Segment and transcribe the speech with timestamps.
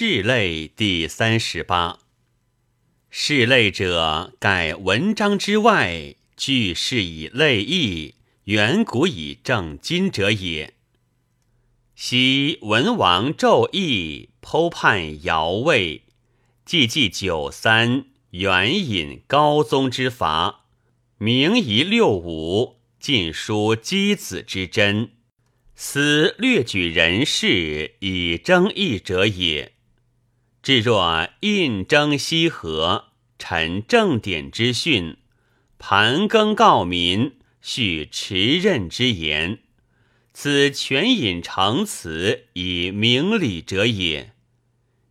[0.00, 1.98] 事类第三十八。
[3.10, 8.14] 事类者，盖文章之外，句是以类义，
[8.44, 10.74] 远古以正今者也。
[11.96, 16.02] 昔文王纣义剖判尧魏，
[16.64, 20.66] 既记九三，援引高宗之法，
[21.18, 25.10] 明夷六五，尽书箕子之真。
[25.74, 29.72] 思略举人事以争议者也。
[30.68, 33.06] 至若印征西河，
[33.38, 35.16] 陈正典之训，
[35.78, 39.60] 盘庚告民，叙持任之言，
[40.34, 44.32] 此全引成词以明理者也。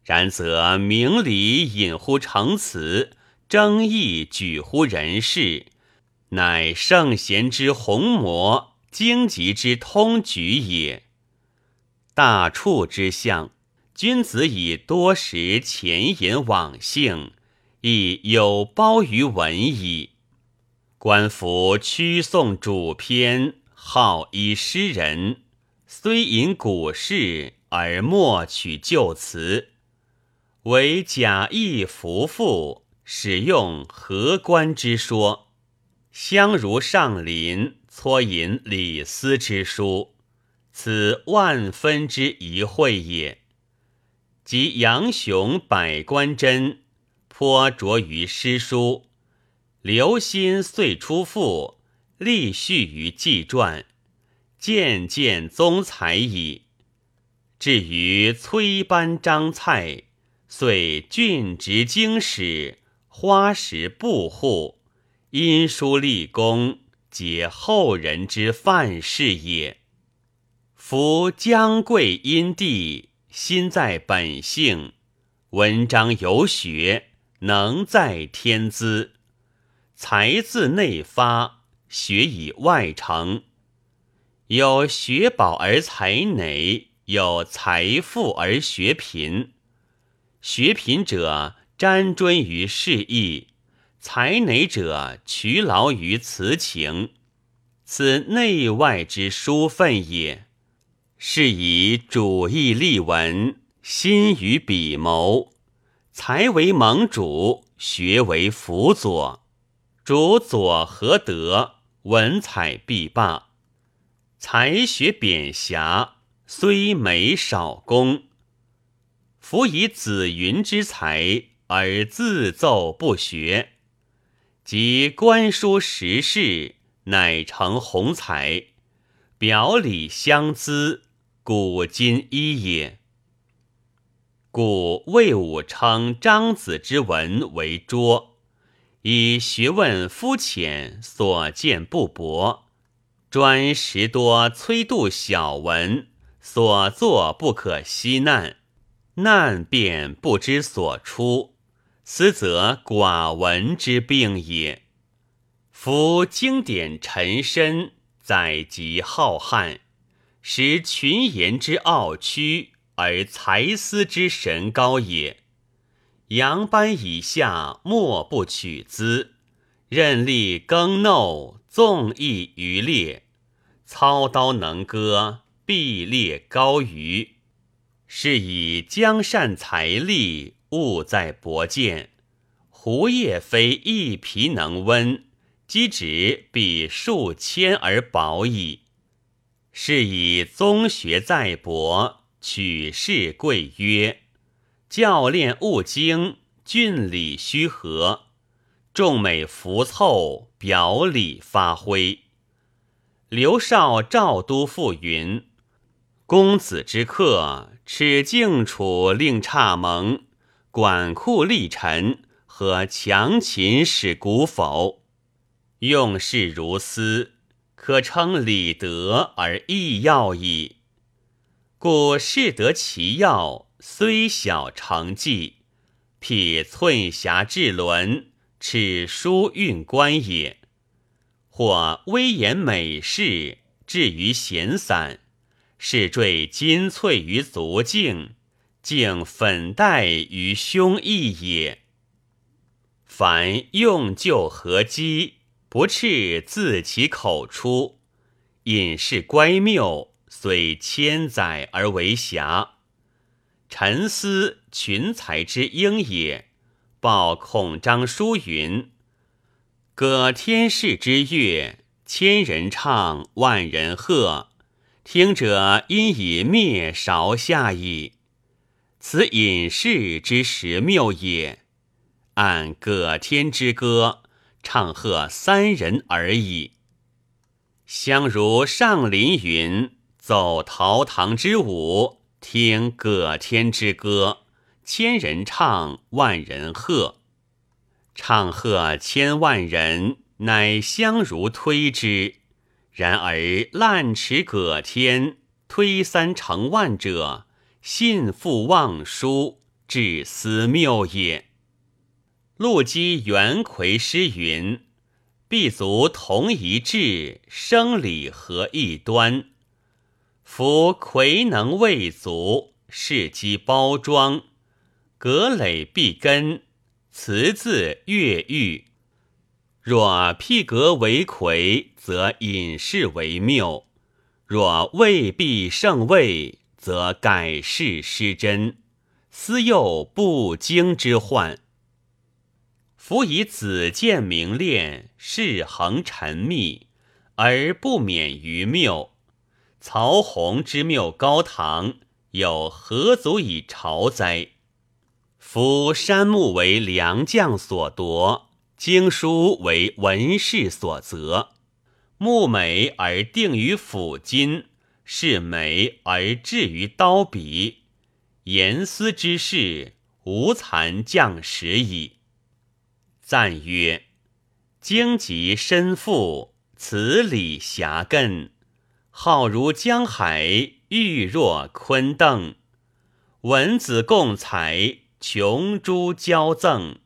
[0.04, 3.14] 然则明理引乎成词，
[3.50, 5.66] 争议举乎人事，
[6.30, 8.76] 乃圣贤之宏模。
[8.92, 11.02] 荆棘之通举也，
[12.14, 13.50] 大处之象，
[13.98, 17.32] 君子以多识前言往性，
[17.82, 20.12] 亦有褒于文矣。
[21.00, 25.38] 官服屈颂主篇，好以诗人，
[25.88, 29.70] 虽引古事而莫取旧词，
[30.66, 35.48] 唯假意服复，使用合官之说，
[36.12, 37.78] 相如上林。
[37.90, 40.14] 撮引李斯之书，
[40.72, 43.40] 此万分之一会也。
[44.48, 46.80] 及杨雄、百官真
[47.28, 49.08] 颇着于诗书，
[49.82, 51.80] 留心遂出赋，
[52.18, 53.86] 立序于纪传，
[54.58, 56.62] 渐渐宗才矣。
[57.60, 60.04] 至于崔班、张蔡，
[60.48, 62.78] 遂郡职经史，
[63.10, 64.80] 花石布户，
[65.32, 66.80] 因书立功。
[67.12, 69.82] 皆后人之范式也。
[70.74, 74.94] 夫将贵因地，心在本性；
[75.52, 77.10] 文章有学，
[77.42, 79.14] 能在天资。
[79.94, 83.44] 才自内发，学以外成。
[84.48, 89.52] 有学宝而才馁，有财富而学贫。
[90.42, 93.50] 学贫者沾尊于事义。
[94.00, 97.14] 才馁者劬劳于辞情，
[97.86, 100.47] 此内外之殊分也。
[101.20, 105.52] 是以主义立文，心于笔谋。
[106.12, 109.44] 才为盟主，学为辅佐。
[110.04, 113.48] 主佐何德，文采必霸。
[114.38, 118.26] 才学扁狭，虽美少功。
[119.40, 123.70] 夫以子云之才，而自奏不学。
[124.64, 126.76] 及观书识事，
[127.06, 128.68] 乃成宏才；
[129.38, 131.04] 表里相资，
[131.48, 133.00] 古今一也。
[134.52, 138.36] 故魏武称张子之文为拙，
[139.04, 142.66] 以学问肤浅，所见不博；
[143.30, 146.10] 专识多催度小文，
[146.42, 148.58] 所作不可息难，
[149.14, 151.56] 难便不知所出。
[152.04, 154.84] 斯则寡闻之病也。
[155.72, 159.80] 夫经典沉深，载籍浩瀚，
[160.50, 165.42] 识群言之傲屈，而才思之神高也。
[166.30, 169.32] 扬班以下，莫不取资；
[169.90, 173.24] 任力耕耨，纵逸于列，
[173.86, 177.32] 操刀能歌，必列高于。
[178.08, 180.54] 是以江善财力。
[180.72, 182.12] 务在薄见，
[182.70, 185.26] 胡叶非一皮能温，
[185.68, 188.87] 积脂比数千而薄矣。
[189.80, 194.24] 是以宗学在博，取士贵约，
[194.90, 198.24] 教练务精，峻礼虚和，
[198.92, 202.22] 众美浮凑，表里发挥。
[203.30, 205.46] 刘少赵都赋云
[206.26, 210.24] ：“公子之客，耻敬楚令差蒙。”
[210.72, 215.04] 管库立臣和强秦使古否？
[215.80, 217.34] 用事如斯，
[217.78, 220.78] 可称礼德而义要矣。
[221.78, 225.58] 故士得其要，虽小成绩，
[226.20, 230.58] 辟寸狭至伦，耻书运官也。
[231.50, 235.20] 或威严美事，至于闲散，
[235.78, 238.34] 是坠金翠于足境。
[238.82, 241.84] 竟粉黛于胸臆也。
[243.04, 245.37] 凡用旧合机，
[245.70, 248.00] 不斥自其口出，
[248.64, 252.76] 隐士乖谬，虽千载而为瑕。
[253.70, 256.46] 沉思群才之英也。
[257.00, 258.92] 报孔章书云
[259.94, 264.50] ：“葛天氏之乐，千人唱，万人和。
[265.04, 268.14] 听者因以灭韶下矣。
[269.00, 271.60] 此隐士之时谬也。
[272.36, 274.24] 按葛天之歌，
[274.64, 276.74] 唱和三人而已。
[277.86, 284.40] 相如上林云：奏陶唐之舞，听葛天之歌。”
[284.88, 287.18] 千人唱，万人和。
[288.16, 292.36] 唱和千万人，乃相如推之。
[292.94, 293.36] 然而
[293.74, 297.48] 滥持葛天，推三成万者，
[297.82, 299.60] 信复忘书，
[299.90, 301.50] 至思谬也。
[302.58, 304.82] 陆机元魁诗云
[305.48, 309.50] ：“必足同一志，生理合一端。
[310.44, 314.42] 夫魁能未足，是机包装。”
[315.20, 316.64] 葛垒必根，
[317.12, 318.86] 辞字越狱。
[319.80, 323.86] 若辟革为魁，则隐士为谬；
[324.48, 328.78] 若未必胜位，则改世失真，
[329.30, 331.60] 思又不经之患。
[333.08, 336.88] 夫以子建明练，世恒沉密，
[337.36, 339.12] 而不免于谬。
[339.80, 342.00] 曹洪之谬高堂，
[342.32, 344.50] 有何足以朝哉？
[345.40, 351.52] 夫山木为良将所夺，经书为文士所择。
[352.18, 354.66] 木美而定于斧金，
[355.06, 357.84] 是美而至于刀笔。
[358.44, 359.94] 言思之事，
[360.26, 362.17] 无残将史矣。
[363.30, 364.04] 赞曰：
[364.80, 368.52] 荆棘深覆，此理狭亘。
[369.10, 372.56] 浩如江海，玉若昆邓。
[373.42, 375.00] 文子共才。
[375.20, 377.00] 琼珠交赠，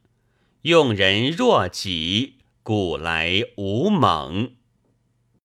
[0.62, 4.52] 用人若己，古来无猛。